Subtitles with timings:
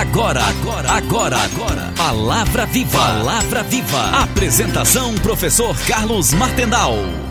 [0.00, 1.92] Agora, agora, agora, agora.
[1.94, 2.98] Palavra Viva.
[2.98, 4.22] Palavra Viva.
[4.22, 7.29] Apresentação: Professor Carlos Martendal.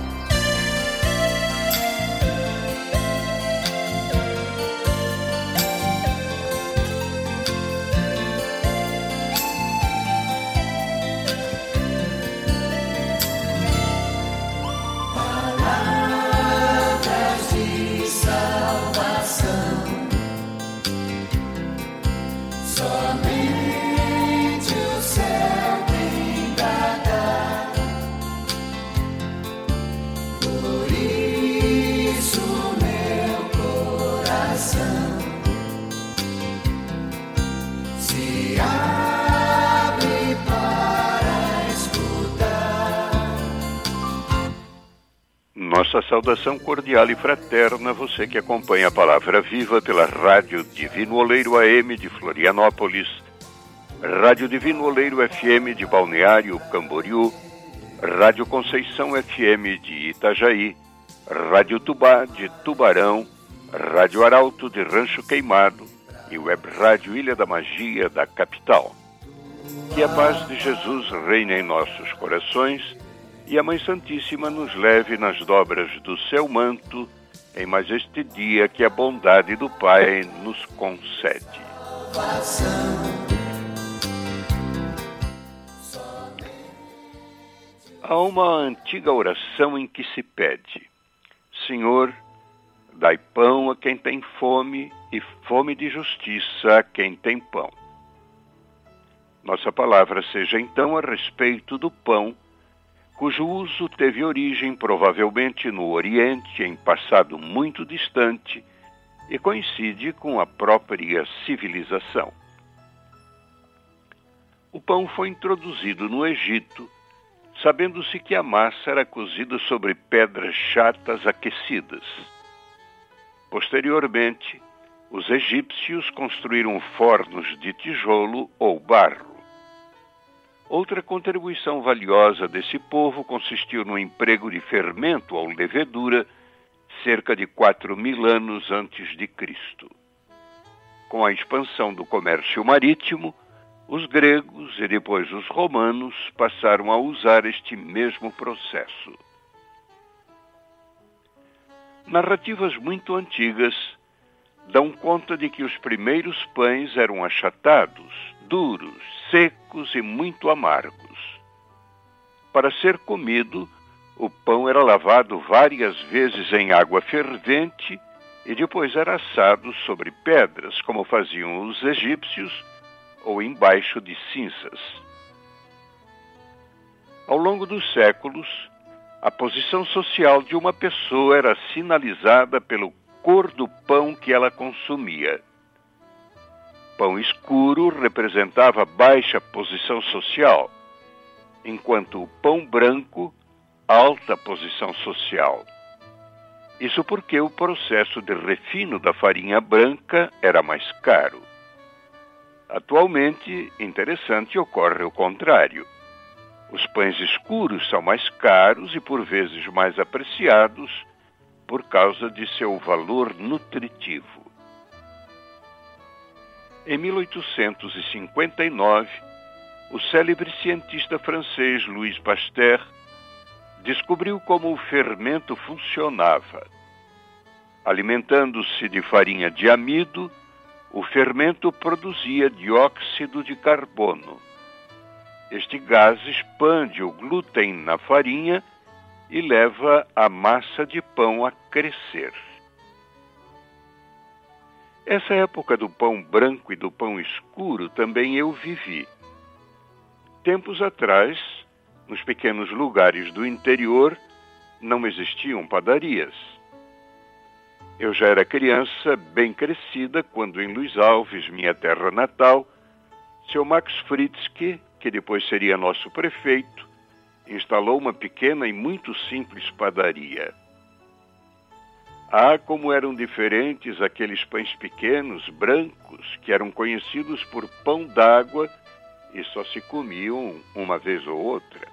[46.19, 51.95] Saudação cordial e fraterna, você que acompanha a Palavra Viva pela Rádio Divino Oleiro AM
[51.95, 53.07] de Florianópolis,
[54.01, 57.33] Rádio Divino Oleiro FM de Balneário Camboriú,
[58.01, 60.75] Rádio Conceição FM de Itajaí,
[61.25, 63.25] Rádio Tubá de Tubarão,
[63.71, 65.85] Rádio Arauto de Rancho Queimado
[66.29, 68.93] e Web Rádio Ilha da Magia da capital.
[69.95, 72.81] Que a paz de Jesus reine em nossos corações
[73.49, 77.09] e a Mãe Santíssima nos leve nas dobras do seu manto
[77.55, 81.59] em mais este dia que a bondade do Pai nos concede.
[88.03, 90.87] Há uma antiga oração em que se pede:
[91.65, 92.13] Senhor,
[92.93, 97.71] dai pão a quem tem fome e fome de justiça a quem tem pão.
[99.43, 102.35] Nossa palavra seja então a respeito do pão
[103.19, 108.63] cujo uso teve origem provavelmente no Oriente em passado muito distante
[109.29, 112.31] e coincide com a própria civilização.
[114.71, 116.89] O pão foi introduzido no Egito,
[117.61, 122.05] sabendo-se que a massa era cozida sobre pedras chatas aquecidas.
[123.49, 124.61] Posteriormente,
[125.11, 129.28] os egípcios construíram fornos de tijolo ou barro.
[130.69, 136.27] Outra contribuição valiosa desse povo consistiu no emprego de fermento ou levedura
[137.03, 139.89] cerca de 4 mil anos antes de Cristo.
[141.09, 143.33] Com a expansão do comércio marítimo,
[143.87, 149.17] os gregos e depois os romanos passaram a usar este mesmo processo.
[152.05, 153.75] Narrativas muito antigas
[154.67, 158.13] dão conta de que os primeiros pães eram achatados,
[158.49, 161.39] duros, secos e muito amargos.
[162.51, 163.69] Para ser comido,
[164.17, 167.99] o pão era lavado várias vezes em água fervente
[168.45, 172.51] e depois era assado sobre pedras, como faziam os egípcios,
[173.23, 174.79] ou embaixo de cinzas.
[177.27, 178.47] Ao longo dos séculos,
[179.21, 185.39] a posição social de uma pessoa era sinalizada pelo cor do pão que ela consumia
[186.99, 190.69] pão escuro representava baixa posição social,
[191.63, 193.33] enquanto o pão branco,
[193.87, 195.65] alta posição social.
[196.77, 201.41] Isso porque o processo de refino da farinha branca era mais caro.
[202.67, 205.87] Atualmente, interessante, ocorre o contrário.
[206.69, 210.91] Os pães escuros são mais caros e por vezes mais apreciados
[211.65, 214.48] por causa de seu valor nutritivo.
[216.89, 219.07] Em 1859,
[219.91, 222.83] o célebre cientista francês Louis Pasteur
[223.83, 226.65] descobriu como o fermento funcionava.
[227.85, 230.31] Alimentando-se de farinha de amido,
[230.91, 234.41] o fermento produzia dióxido de carbono.
[235.51, 238.63] Este gás expande o glúten na farinha
[239.29, 242.33] e leva a massa de pão a crescer.
[245.09, 249.07] Essa época do pão branco e do pão escuro também eu vivi.
[250.43, 251.35] Tempos atrás,
[252.07, 254.15] nos pequenos lugares do interior,
[254.79, 256.31] não existiam padarias.
[257.99, 262.67] Eu já era criança bem crescida quando em Luiz Alves, minha terra natal,
[263.51, 266.87] seu Max Fritzke, que depois seria nosso prefeito,
[267.47, 270.53] instalou uma pequena e muito simples padaria.
[272.31, 278.69] Ah, como eram diferentes aqueles pães pequenos, brancos, que eram conhecidos por pão d'água
[279.33, 281.87] e só se comiam uma vez ou outra.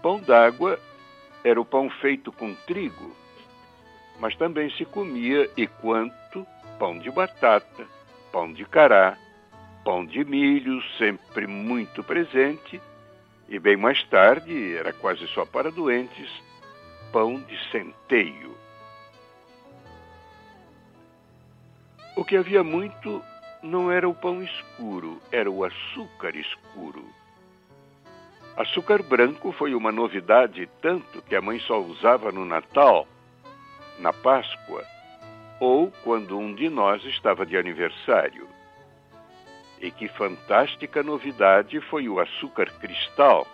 [0.00, 0.80] Pão d'água
[1.44, 3.14] era o pão feito com trigo,
[4.18, 6.46] mas também se comia e quanto
[6.78, 7.86] pão de batata,
[8.32, 9.18] pão de cará,
[9.84, 12.80] pão de milho, sempre muito presente,
[13.46, 16.30] e bem mais tarde, era quase só para doentes,
[17.12, 18.53] pão de centeio.
[22.16, 23.22] O que havia muito
[23.62, 27.04] não era o pão escuro, era o açúcar escuro.
[28.56, 33.08] Açúcar branco foi uma novidade tanto que a mãe só usava no Natal,
[33.98, 34.84] na Páscoa
[35.58, 38.46] ou quando um de nós estava de aniversário.
[39.80, 43.46] E que fantástica novidade foi o açúcar cristal.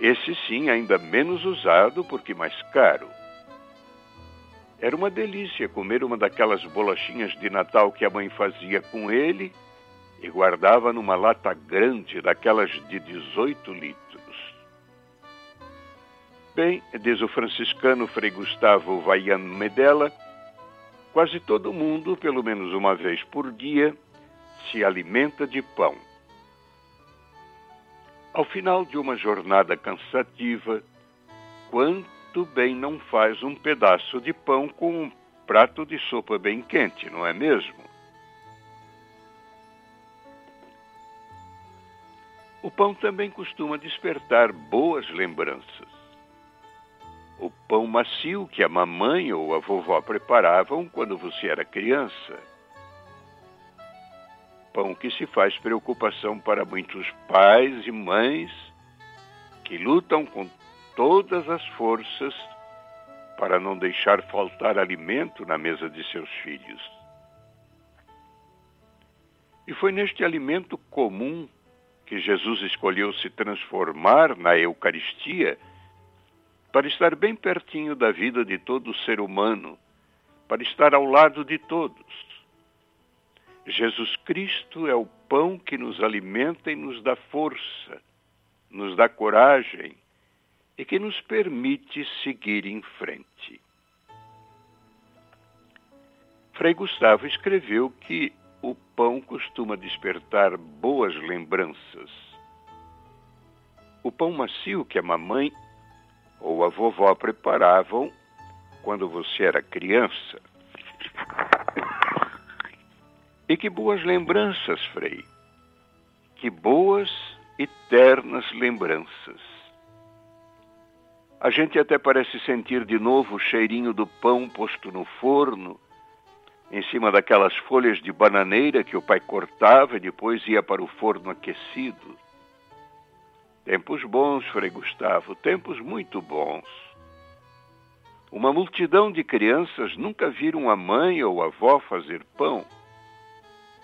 [0.00, 3.08] Esse sim ainda menos usado porque mais caro.
[4.80, 9.52] Era uma delícia comer uma daquelas bolachinhas de Natal que a mãe fazia com ele
[10.20, 13.96] e guardava numa lata grande daquelas de 18 litros.
[16.54, 20.12] Bem, diz o franciscano Frei Gustavo Vaian Medella,
[21.12, 23.94] quase todo mundo, pelo menos uma vez por dia,
[24.70, 25.94] se alimenta de pão.
[28.32, 30.82] Ao final de uma jornada cansativa,
[31.70, 35.12] quanto bem não faz um pedaço de pão com um
[35.46, 37.86] prato de sopa bem quente, não é mesmo?
[42.62, 45.88] O pão também costuma despertar boas lembranças.
[47.38, 52.36] O pão macio que a mamãe ou a vovó preparavam quando você era criança
[54.76, 58.52] pão que se faz preocupação para muitos pais e mães
[59.64, 60.46] que lutam com
[60.96, 62.34] todas as forças
[63.38, 66.82] para não deixar faltar alimento na mesa de seus filhos.
[69.68, 71.48] E foi neste alimento comum
[72.06, 75.58] que Jesus escolheu se transformar na Eucaristia
[76.72, 79.78] para estar bem pertinho da vida de todo ser humano,
[80.48, 82.26] para estar ao lado de todos
[83.66, 88.00] Jesus Cristo é o pão que nos alimenta e nos dá força,
[88.70, 89.96] nos dá coragem
[90.78, 93.60] e que nos permite seguir em frente.
[96.54, 98.32] Frei Gustavo escreveu que
[98.62, 102.10] o pão costuma despertar boas lembranças.
[104.02, 105.52] O pão macio que a mamãe
[106.40, 108.12] ou a vovó preparavam
[108.82, 110.40] quando você era criança
[113.48, 115.24] e que boas lembranças, Frei.
[116.36, 117.10] Que boas
[117.58, 119.55] e ternas lembranças.
[121.40, 125.78] A gente até parece sentir de novo o cheirinho do pão posto no forno,
[126.70, 130.86] em cima daquelas folhas de bananeira que o pai cortava e depois ia para o
[130.86, 132.16] forno aquecido.
[133.64, 136.64] Tempos bons, Frei Gustavo, tempos muito bons.
[138.32, 142.64] Uma multidão de crianças nunca viram a mãe ou a avó fazer pão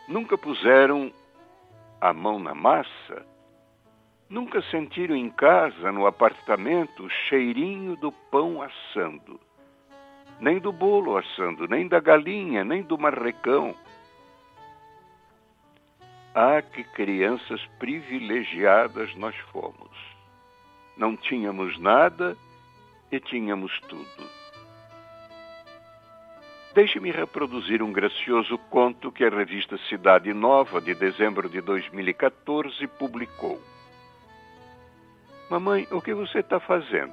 [0.08, 1.12] Nunca puseram
[2.00, 3.25] a mão na massa?
[4.32, 9.38] Nunca sentiram em casa, no apartamento, o cheirinho do pão assando?
[10.40, 13.76] Nem do bolo assando, nem da galinha, nem do marrecão.
[16.34, 19.90] Ah, que crianças privilegiadas nós fomos!
[20.96, 22.35] Não tínhamos nada
[23.11, 24.31] e tínhamos tudo.
[26.75, 33.61] Deixe-me reproduzir um gracioso conto que a revista Cidade Nova, de dezembro de 2014, publicou.
[35.52, 37.12] Mamãe, o que você está fazendo?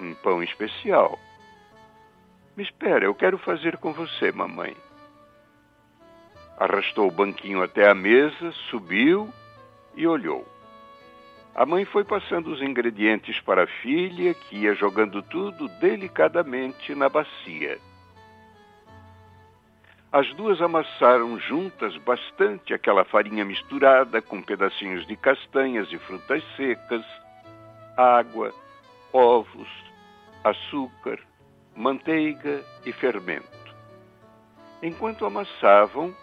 [0.00, 1.16] Um pão especial.
[2.56, 4.76] Me espera, eu quero fazer com você, mamãe.
[6.58, 9.32] Arrastou o banquinho até a mesa, subiu
[9.94, 10.44] e olhou.
[11.54, 17.08] A mãe foi passando os ingredientes para a filha, que ia jogando tudo delicadamente na
[17.08, 17.78] bacia.
[20.10, 27.04] As duas amassaram juntas bastante aquela farinha misturada com pedacinhos de castanhas e frutas secas,
[27.96, 28.52] água,
[29.12, 29.68] ovos,
[30.44, 31.18] açúcar,
[31.74, 33.48] manteiga e fermento.
[34.82, 36.14] Enquanto amassavam,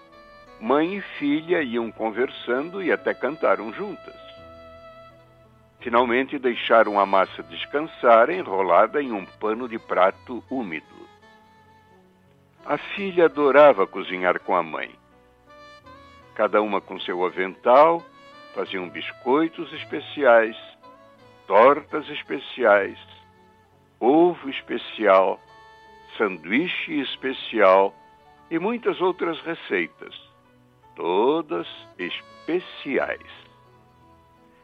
[0.59, 4.15] mãe e filha iam conversando e até cantaram juntas.
[5.79, 10.85] Finalmente deixaram a massa descansar enrolada em um pano de prato úmido.
[12.65, 14.93] A filha adorava cozinhar com a mãe.
[16.35, 18.03] Cada uma com seu avental,
[18.53, 20.57] faziam biscoitos especiais,
[21.47, 22.99] tortas especiais,
[23.99, 25.39] ovo especial,
[26.17, 27.95] sanduíche especial
[28.51, 30.13] e muitas outras receitas,
[30.95, 31.65] todas
[31.97, 33.47] especiais.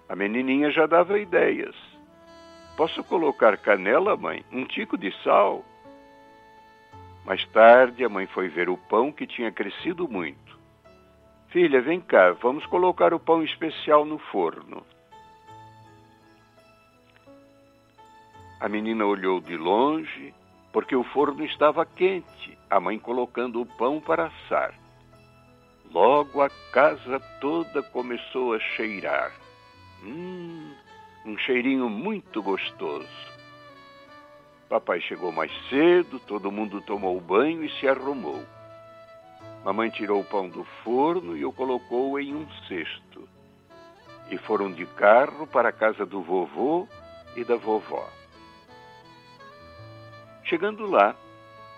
[0.10, 1.76] A menininha já dava ideias.
[2.76, 4.44] Posso colocar canela, mãe?
[4.52, 5.64] Um tico de sal?
[7.24, 10.60] Mais tarde, a mãe foi ver o pão que tinha crescido muito.
[11.48, 14.84] Filha, vem cá, vamos colocar o pão especial no forno.
[18.64, 20.34] A menina olhou de longe,
[20.72, 24.74] porque o forno estava quente, a mãe colocando o pão para assar.
[25.92, 29.34] Logo a casa toda começou a cheirar.
[30.02, 30.74] Hum,
[31.26, 33.10] um cheirinho muito gostoso.
[34.70, 38.46] Papai chegou mais cedo, todo mundo tomou banho e se arrumou.
[39.66, 43.28] Mamãe tirou o pão do forno e o colocou em um cesto.
[44.32, 46.88] E foram de carro para a casa do vovô
[47.36, 48.23] e da vovó.
[50.54, 51.16] Chegando lá,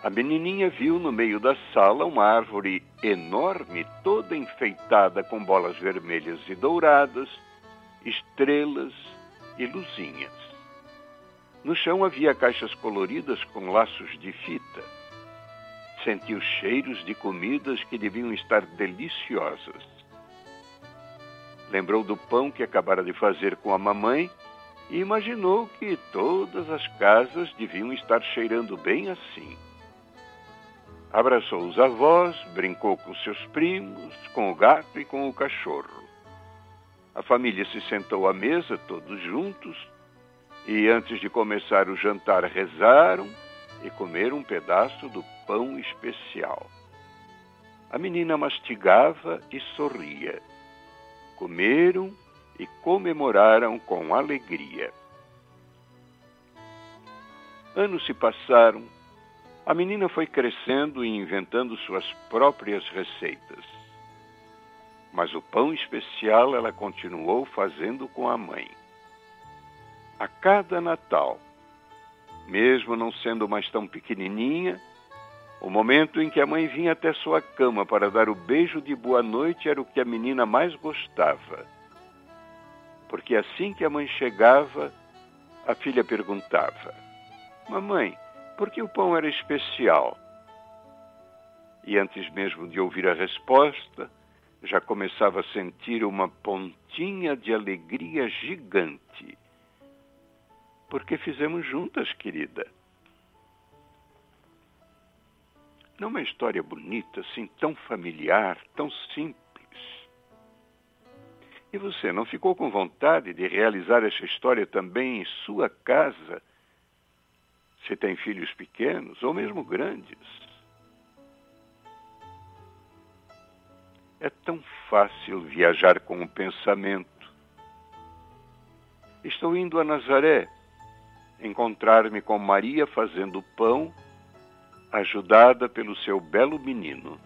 [0.04, 6.42] a menininha viu no meio da sala uma árvore enorme, toda enfeitada com bolas vermelhas
[6.50, 7.30] e douradas,
[8.04, 8.92] estrelas
[9.58, 10.34] e luzinhas.
[11.64, 14.84] No chão havia caixas coloridas com laços de fita
[16.04, 19.84] sentiu cheiros de comidas que deviam estar deliciosas.
[21.72, 24.30] Lembrou do pão que acabara de fazer com a mamãe
[24.90, 29.58] e imaginou que todas as casas deviam estar cheirando bem assim.
[31.12, 36.04] Abraçou os avós, brincou com seus primos, com o gato e com o cachorro.
[37.16, 39.78] A família se sentou à mesa, todos juntos,
[40.68, 43.30] e antes de começar o jantar rezaram
[43.84, 46.70] e comeram um pedaço do pão especial.
[47.90, 50.42] A menina mastigava e sorria.
[51.38, 52.14] Comeram
[52.60, 54.92] e comemoraram com alegria.
[57.76, 58.84] Anos se passaram,
[59.66, 63.66] a menina foi crescendo e inventando suas próprias receitas.
[65.12, 68.70] Mas o pão especial ela continuou fazendo com a mãe.
[70.20, 71.40] A cada Natal,
[72.48, 74.80] mesmo não sendo mais tão pequenininha,
[75.60, 78.96] o momento em que a mãe vinha até sua cama para dar o beijo de
[78.96, 81.66] boa noite era o que a menina mais gostava.
[83.10, 84.92] Porque assim que a mãe chegava,
[85.68, 86.94] a filha perguntava:
[87.70, 88.18] Mamãe,
[88.58, 90.18] por que o pão era especial?
[91.86, 94.10] E antes mesmo de ouvir a resposta,
[94.64, 99.38] já começava a sentir uma pontinha de alegria gigante.
[100.90, 102.66] Porque fizemos juntas, querida.
[106.00, 109.45] Não é uma história bonita, assim, tão familiar, tão simples.
[111.76, 116.42] E você não ficou com vontade de realizar essa história também em sua casa?
[117.86, 120.18] Se tem filhos pequenos ou mesmo grandes.
[124.22, 127.30] É tão fácil viajar com o pensamento.
[129.22, 130.48] Estou indo a Nazaré
[131.42, 133.94] encontrar-me com Maria fazendo pão
[134.94, 137.20] ajudada pelo seu belo menino.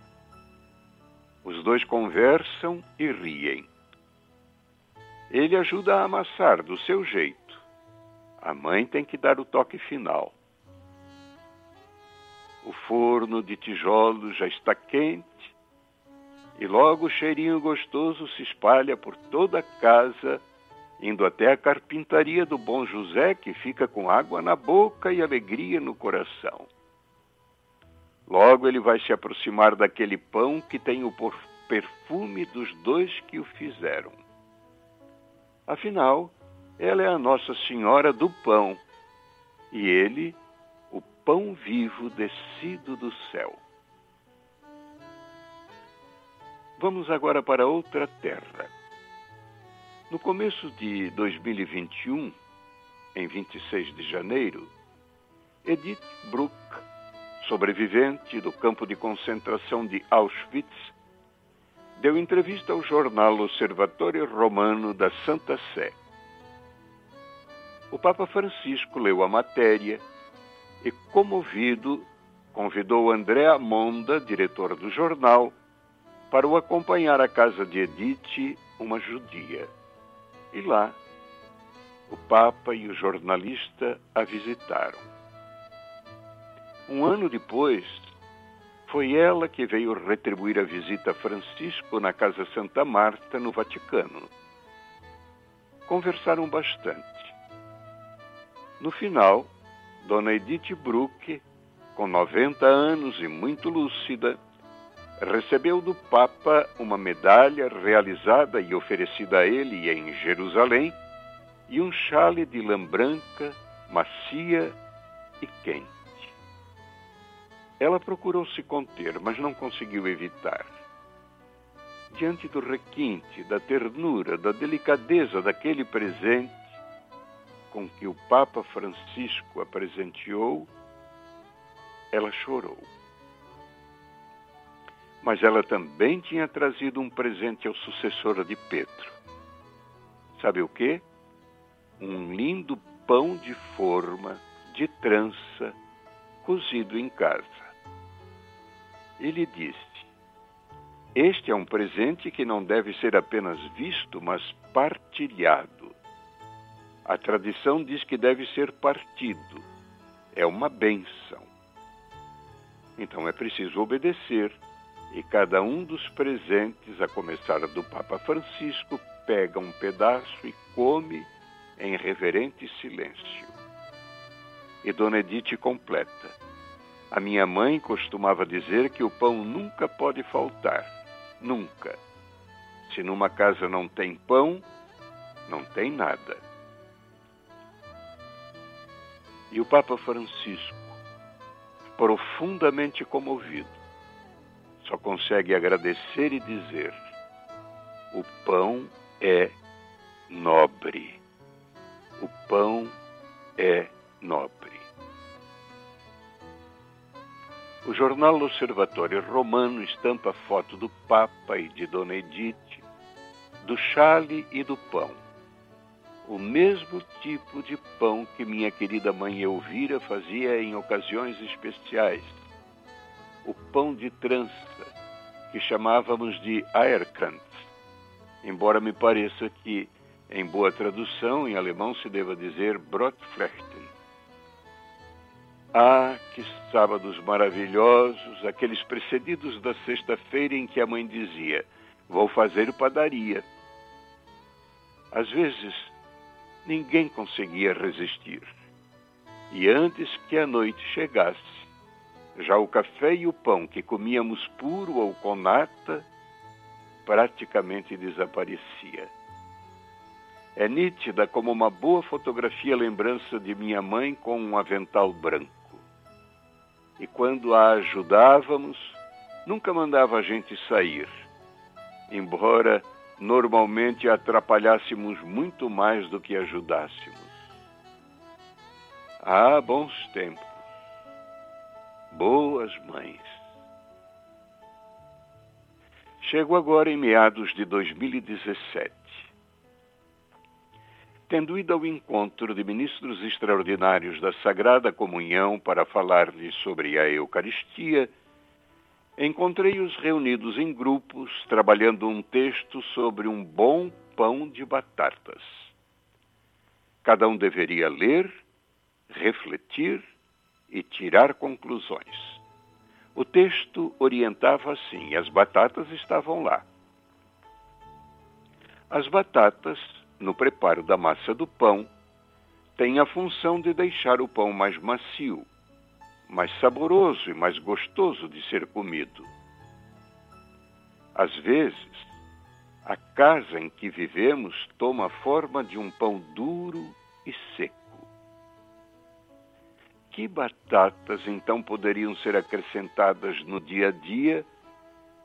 [1.44, 3.70] Os dois conversam e riem.
[5.32, 7.60] Ele ajuda a amassar do seu jeito.
[8.42, 10.34] A mãe tem que dar o toque final.
[12.66, 15.30] O forno de tijolos já está quente
[16.60, 20.42] e logo o cheirinho gostoso se espalha por toda a casa,
[21.02, 25.80] indo até a carpintaria do Bom José, que fica com água na boca e alegria
[25.80, 26.68] no coração.
[28.28, 31.14] Logo ele vai se aproximar daquele pão que tem o
[31.70, 34.12] perfume dos dois que o fizeram.
[35.70, 36.32] Afinal,
[36.80, 38.76] ela é a Nossa Senhora do Pão
[39.72, 40.36] e ele,
[40.92, 43.56] o pão vivo descido do céu.
[46.80, 48.68] Vamos agora para outra terra.
[50.10, 52.34] No começo de 2021,
[53.16, 54.68] em 26 de janeiro,
[55.64, 56.52] Edith Bruck
[57.48, 60.68] sobrevivente do campo de concentração de Auschwitz,
[62.02, 65.92] deu entrevista ao jornal Observatório Romano da Santa Sé.
[67.92, 70.00] O Papa Francisco leu a matéria
[70.86, 72.06] e, comovido,
[72.54, 75.52] convidou André Amonda, diretor do jornal,
[76.32, 79.68] para o acompanhar à casa de Edith, uma judia.
[80.54, 80.94] E lá,
[82.10, 85.00] o Papa e o jornalista a visitaram.
[86.88, 87.84] Um ano depois,
[88.92, 94.28] foi ela que veio retribuir a visita a Francisco na Casa Santa Marta, no Vaticano.
[95.88, 97.36] Conversaram bastante.
[98.82, 99.46] No final,
[100.08, 101.42] Dona Edith Bruck,
[101.96, 104.38] com 90 anos e muito lúcida,
[105.22, 110.94] recebeu do Papa uma medalha realizada e oferecida a ele em Jerusalém
[111.68, 113.54] e um chale de lã branca,
[113.92, 114.72] macia
[115.42, 115.99] e quente.
[117.80, 120.66] Ela procurou se conter, mas não conseguiu evitar.
[122.18, 126.52] diante do requinte, da ternura, da delicadeza daquele presente
[127.72, 130.68] com que o Papa Francisco a presenteou,
[132.12, 132.78] ela chorou.
[135.22, 139.12] Mas ela também tinha trazido um presente ao sucessor de Pedro.
[140.42, 141.02] Sabe o que?
[142.02, 144.40] Um lindo pão de forma,
[144.74, 145.74] de trança,
[146.46, 147.69] cozido em casa.
[149.20, 150.06] Ele disse:
[151.14, 154.42] Este é um presente que não deve ser apenas visto, mas
[154.74, 155.96] partilhado.
[157.04, 159.62] A tradição diz que deve ser partido.
[160.36, 161.42] É uma bênção.
[162.98, 164.54] Então é preciso obedecer,
[165.14, 171.26] e cada um dos presentes, a começar do Papa Francisco, pega um pedaço e come
[171.80, 173.48] em reverente silêncio.
[174.84, 176.49] E Dona Edith completa.
[177.12, 180.86] A minha mãe costumava dizer que o pão nunca pode faltar.
[181.42, 181.98] Nunca.
[182.94, 184.62] Se numa casa não tem pão,
[185.50, 186.38] não tem nada.
[189.52, 190.76] E o Papa Francisco,
[191.98, 193.68] profundamente comovido,
[194.86, 196.94] só consegue agradecer e dizer:
[198.14, 198.88] o pão
[199.20, 199.50] é
[200.30, 201.20] nobre.
[202.22, 202.88] O pão
[203.58, 203.88] é
[204.22, 204.79] nobre.
[207.90, 212.56] O jornal Observatório Romano estampa foto do Papa e de Dona Edith,
[213.66, 215.10] do chale e do pão.
[216.28, 222.22] O mesmo tipo de pão que minha querida mãe Elvira fazia em ocasiões especiais.
[223.44, 224.54] O pão de trança,
[225.52, 227.42] que chamávamos de Eierkranz,
[228.44, 229.90] embora me pareça que
[230.30, 233.89] em boa tradução, em alemão se deva dizer Brotflechten.
[235.74, 241.64] Ah, que sábados maravilhosos, aqueles precedidos da sexta-feira em que a mãe dizia:
[242.08, 243.44] Vou fazer padaria.
[245.12, 245.76] Às vezes,
[246.66, 248.42] ninguém conseguia resistir.
[249.52, 251.40] E antes que a noite chegasse,
[252.40, 256.04] já o café e o pão que comíamos puro ou com nata
[257.06, 259.08] praticamente desaparecia.
[260.56, 265.59] É nítida como uma boa fotografia lembrança de minha mãe com um avental branco.
[267.00, 268.78] E quando a ajudávamos,
[269.46, 271.08] nunca mandava a gente sair,
[272.12, 272.84] embora
[273.20, 277.30] normalmente atrapalhássemos muito mais do que ajudássemos.
[279.22, 280.46] Ah, bons tempos,
[282.14, 283.22] boas mães.
[286.22, 289.29] Chego agora em meados de 2017
[291.30, 298.10] tendo ido ao encontro de ministros extraordinários da Sagrada Comunhão para falar-lhes sobre a Eucaristia,
[299.16, 305.44] encontrei-os reunidos em grupos trabalhando um texto sobre um bom pão de batatas.
[307.04, 308.34] Cada um deveria ler,
[309.08, 310.04] refletir
[310.68, 312.40] e tirar conclusões.
[313.14, 316.66] O texto orientava assim, as batatas estavam lá.
[318.90, 319.78] As batatas
[320.20, 321.88] no preparo da massa do pão,
[322.78, 325.46] tem a função de deixar o pão mais macio,
[326.30, 329.26] mais saboroso e mais gostoso de ser comido.
[331.16, 332.08] Às vezes,
[332.86, 336.84] a casa em que vivemos toma a forma de um pão duro
[337.26, 337.76] e seco.
[340.12, 344.46] Que batatas então poderiam ser acrescentadas no dia a dia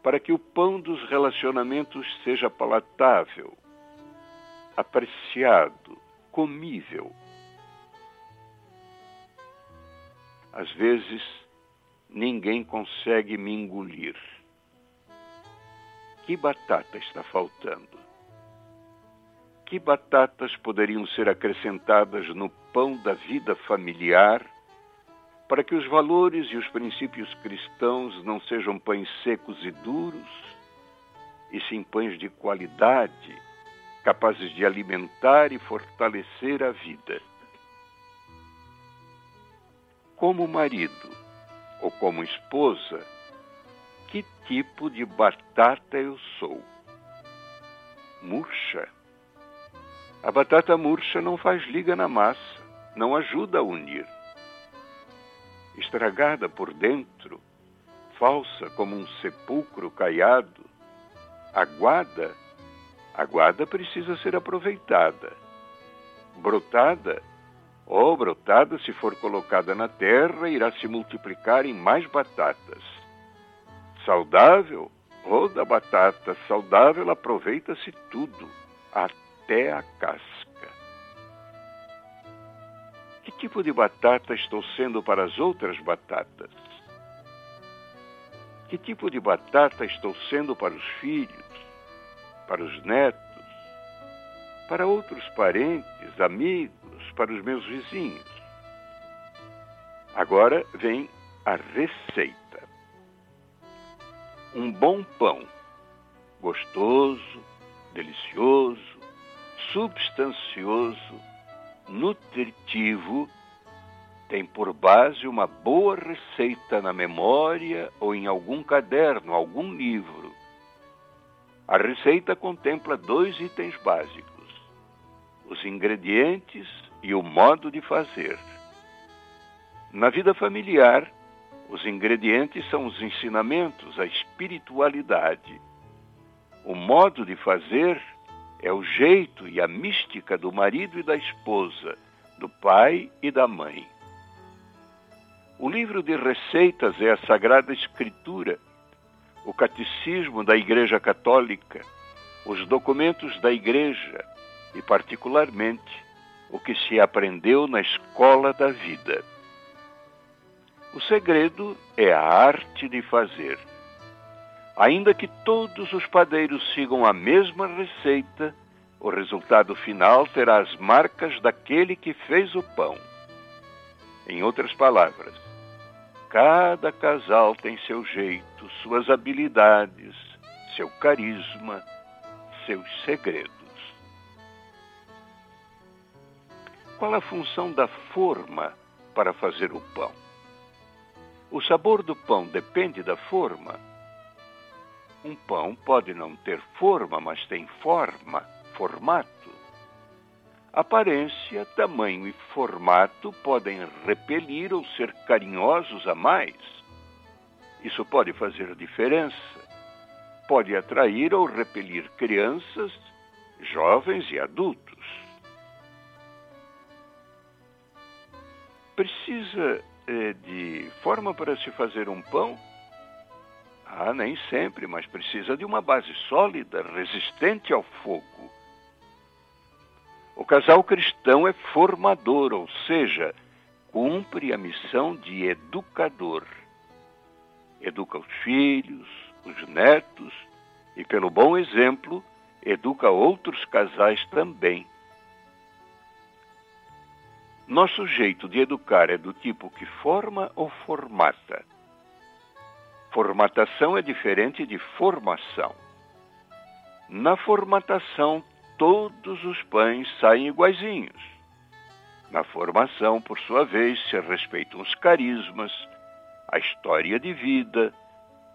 [0.03, 3.57] para que o pão dos relacionamentos seja palatável,
[4.77, 5.99] apreciado,
[6.31, 7.13] comível.
[10.53, 11.23] Às vezes,
[12.09, 14.17] ninguém consegue me engolir.
[16.27, 17.99] Que batata está faltando?
[19.67, 24.45] Que batatas poderiam ser acrescentadas no pão da vida familiar
[25.49, 30.57] para que os valores e os princípios cristãos não sejam pães secos e duros,
[31.53, 33.44] e sim pães de qualidade
[34.05, 37.21] capazes de alimentar e fortalecer a vida.
[40.15, 41.11] Como marido
[41.81, 43.05] ou como esposa,
[44.09, 46.63] que tipo de batata eu sou?
[48.23, 48.89] Murcha.
[50.23, 52.63] A batata murcha não faz liga na massa,
[52.95, 54.07] não ajuda a unir.
[55.79, 57.41] Estragada por dentro,
[58.19, 60.65] falsa como um sepulcro caiado,
[61.55, 62.44] aguada
[63.15, 65.33] a guarda precisa ser aproveitada.
[66.37, 67.23] Brotada,
[67.87, 72.83] ou oh, brotada, se for colocada na terra, irá se multiplicar em mais batatas.
[74.05, 74.91] Saudável,
[75.25, 78.49] ou da batata saudável, aproveita-se tudo,
[78.93, 80.69] até a casca.
[83.23, 86.51] Que tipo de batata estou sendo para as outras batatas?
[88.69, 91.44] Que tipo de batata estou sendo para os filhos,
[92.47, 93.21] para os netos,
[94.69, 98.25] para outros parentes, amigos, para os meus vizinhos?
[100.15, 101.09] Agora vem
[101.45, 102.35] a receita.
[104.55, 105.43] Um bom pão,
[106.41, 107.43] gostoso,
[107.93, 108.81] delicioso,
[109.73, 111.21] substancioso,
[111.89, 113.29] nutritivo,
[114.29, 120.33] tem por base uma boa receita na memória ou em algum caderno, algum livro.
[121.67, 124.49] A receita contempla dois itens básicos:
[125.47, 126.69] os ingredientes
[127.03, 128.39] e o modo de fazer.
[129.93, 131.11] Na vida familiar,
[131.71, 135.61] os ingredientes são os ensinamentos, a espiritualidade.
[136.65, 138.01] O modo de fazer
[138.61, 141.97] é o jeito e a mística do marido e da esposa,
[142.39, 143.87] do pai e da mãe.
[145.59, 148.59] O livro de receitas é a Sagrada Escritura,
[149.45, 151.81] o Catecismo da Igreja Católica,
[152.47, 154.25] os documentos da Igreja
[154.75, 156.05] e, particularmente,
[156.51, 159.25] o que se aprendeu na escola da vida.
[160.95, 163.59] O segredo é a arte de fazer.
[164.77, 168.55] Ainda que todos os padeiros sigam a mesma receita,
[169.01, 172.97] o resultado final terá as marcas daquele que fez o pão.
[174.27, 175.35] Em outras palavras,
[176.35, 180.17] cada casal tem seu jeito, suas habilidades,
[180.75, 181.81] seu carisma,
[182.67, 183.53] seus segredos.
[186.99, 188.75] Qual a função da forma
[189.15, 190.11] para fazer o pão?
[191.53, 193.79] O sabor do pão depende da forma.
[195.25, 198.41] Um pão pode não ter forma, mas tem forma,
[198.77, 199.34] formato.
[200.75, 206.57] Aparência, tamanho e formato podem repelir ou ser carinhosos a mais.
[207.85, 209.37] Isso pode fazer diferença.
[210.49, 212.93] Pode atrair ou repelir crianças,
[213.61, 214.99] jovens e adultos.
[218.97, 222.59] Precisa eh, de forma para se fazer um pão?
[223.87, 228.64] Ah, nem sempre, mas precisa de uma base sólida, resistente ao fogo.
[230.37, 233.35] O casal cristão é formador, ou seja,
[233.93, 236.45] cumpre a missão de educador.
[237.81, 239.09] Educa os filhos,
[239.45, 240.33] os netos
[240.97, 242.25] e, pelo bom exemplo,
[242.65, 244.87] educa outros casais também.
[247.69, 251.65] Nosso jeito de educar é do tipo que forma ou formata.
[253.13, 255.75] Formatação é diferente de formação.
[257.09, 258.43] Na formatação,
[258.85, 261.23] todos os pães saem iguaizinhos.
[262.31, 265.73] Na formação, por sua vez, se respeitam os carismas,
[266.53, 267.95] a história de vida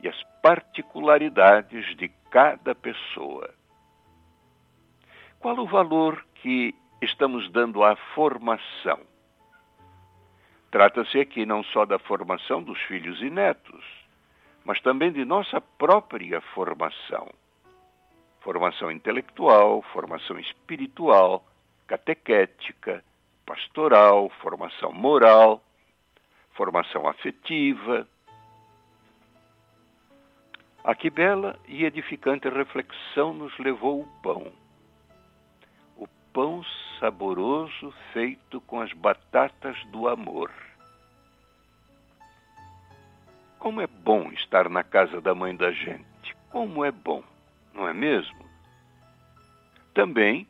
[0.04, 3.52] e as particularidades de cada pessoa.
[5.40, 9.00] Qual o valor que estamos dando à formação.
[10.70, 13.84] Trata-se aqui não só da formação dos filhos e netos,
[14.64, 17.28] mas também de nossa própria formação.
[18.42, 21.46] Formação intelectual, formação espiritual,
[21.88, 23.04] catequética,
[23.46, 25.62] pastoral, formação moral,
[26.52, 28.08] formação afetiva.
[30.84, 34.52] A que bela e edificante reflexão nos levou o pão
[36.34, 36.64] pão
[37.00, 40.52] saboroso feito com as batatas do amor.
[43.58, 46.36] Como é bom estar na casa da mãe da gente.
[46.50, 47.24] Como é bom,
[47.80, 48.38] não é mesmo?
[49.94, 50.46] Também,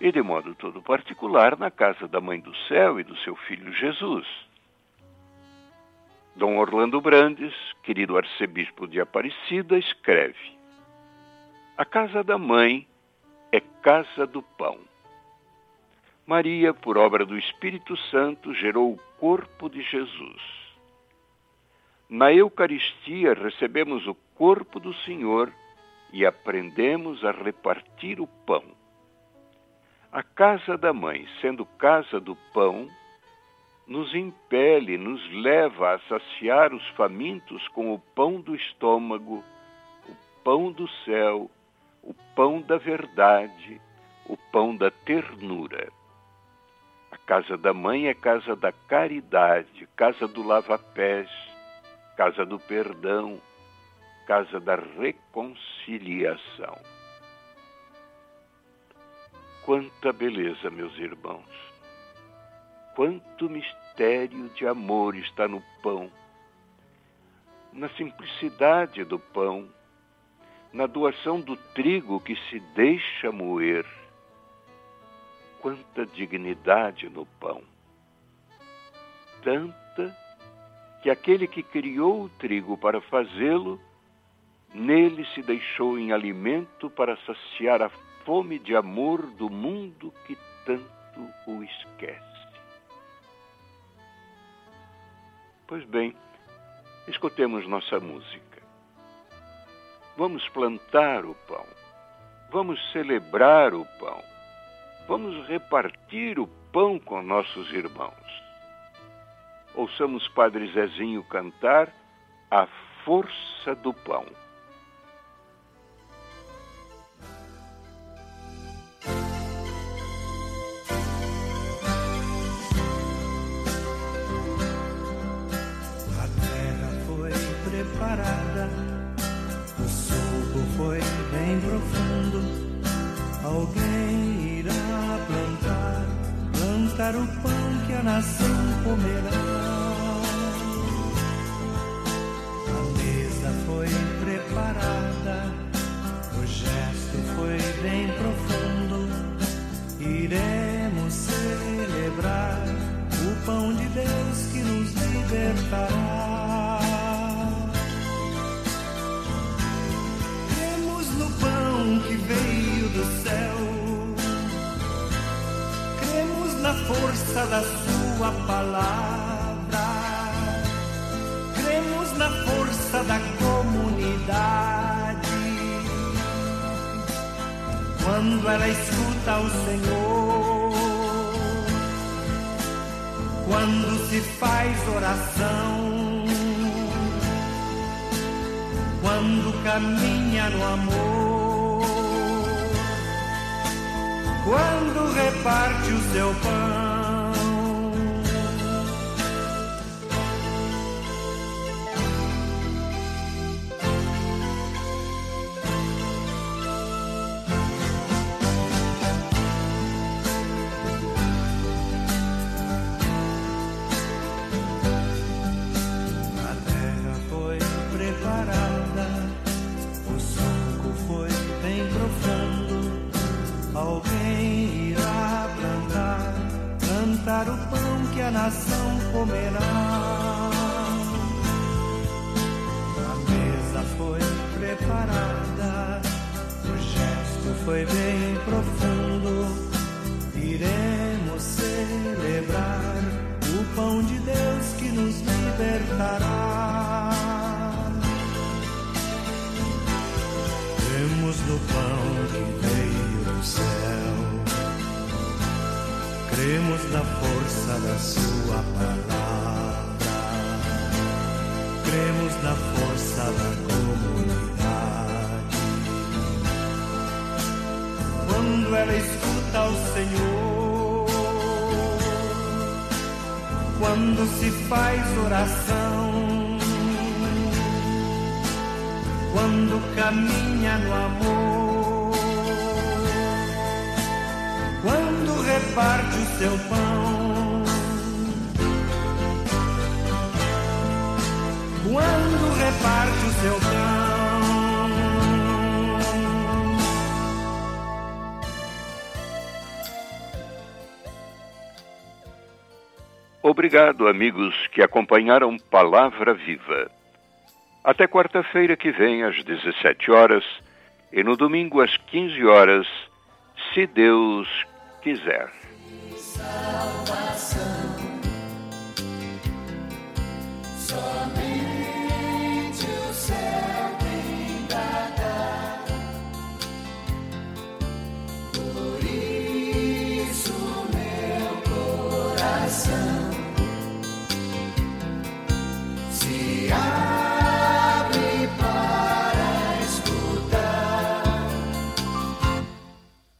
[0.00, 3.72] e de modo todo particular, na casa da mãe do céu e do seu filho
[3.72, 4.26] Jesus.
[6.34, 7.54] Dom Orlando Brandes,
[7.84, 10.58] querido arcebispo de Aparecida, escreve:
[11.78, 12.86] A casa da mãe
[13.52, 14.80] é casa do pão.
[16.26, 20.42] Maria, por obra do Espírito Santo, gerou o corpo de Jesus.
[22.08, 25.52] Na Eucaristia recebemos o corpo do Senhor
[26.14, 28.64] e aprendemos a repartir o pão.
[30.10, 32.88] A casa da mãe, sendo casa do pão,
[33.86, 39.44] nos impele, nos leva a saciar os famintos com o pão do estômago,
[40.08, 41.50] o pão do céu
[42.04, 43.80] o pão da verdade,
[44.26, 45.90] o pão da ternura.
[47.10, 51.30] A casa da mãe é casa da caridade, casa do lava-pés,
[52.16, 53.40] casa do perdão,
[54.26, 56.78] casa da reconciliação.
[59.64, 61.64] Quanta beleza, meus irmãos!
[62.94, 66.10] Quanto mistério de amor está no pão,
[67.72, 69.68] na simplicidade do pão,
[70.72, 73.84] na doação do trigo que se deixa moer.
[75.60, 77.62] Quanta dignidade no pão!
[79.42, 80.16] Tanta
[81.02, 83.80] que aquele que criou o trigo para fazê-lo,
[84.74, 87.88] nele se deixou em alimento para saciar a
[88.24, 92.34] fome de amor do mundo que tanto o esquece.
[95.66, 96.14] Pois bem,
[97.06, 98.62] escutemos nossa música.
[100.16, 101.66] Vamos plantar o pão,
[102.50, 104.22] vamos celebrar o pão,
[105.08, 108.14] vamos repartir o pão com nossos irmãos.
[109.74, 111.92] Ouçamos Padre Zezinho cantar
[112.48, 112.66] A
[113.04, 114.43] Força do Pão.
[178.04, 180.72] Quando ela escuta o Senhor,
[183.48, 186.24] quando se faz oração,
[189.02, 191.24] quando caminha no amor
[194.44, 196.93] quando reparte o seu pão.
[237.64, 239.46] Foi bem profundo.
[240.36, 243.02] Iremos celebrar
[243.42, 247.10] o pão de Deus que nos libertará.
[250.78, 254.14] Temos no pão que veio do céu
[256.34, 260.14] Cremos na força da Sua palavra,
[261.84, 264.33] cremos na força da comunidade.
[268.76, 271.06] Ela escuta o Senhor,
[273.78, 276.58] quando se faz oração,
[279.32, 281.64] quando caminha no amor
[284.84, 287.62] quando reparte o seu pão.
[291.90, 293.93] Quando reparte o seu pão.
[303.54, 306.90] Obrigado, amigos que acompanharam Palavra Viva.
[307.84, 310.42] Até quarta-feira que vem, às 17 horas,
[311.12, 312.84] e no domingo, às 15 horas,
[313.72, 314.48] se Deus
[315.00, 315.52] quiser.
[316.16, 317.60] Salvação,
[320.76, 321.36] somente
[322.82, 325.84] o céu tem dar.
[328.52, 330.52] Por isso
[330.92, 333.13] meu coração.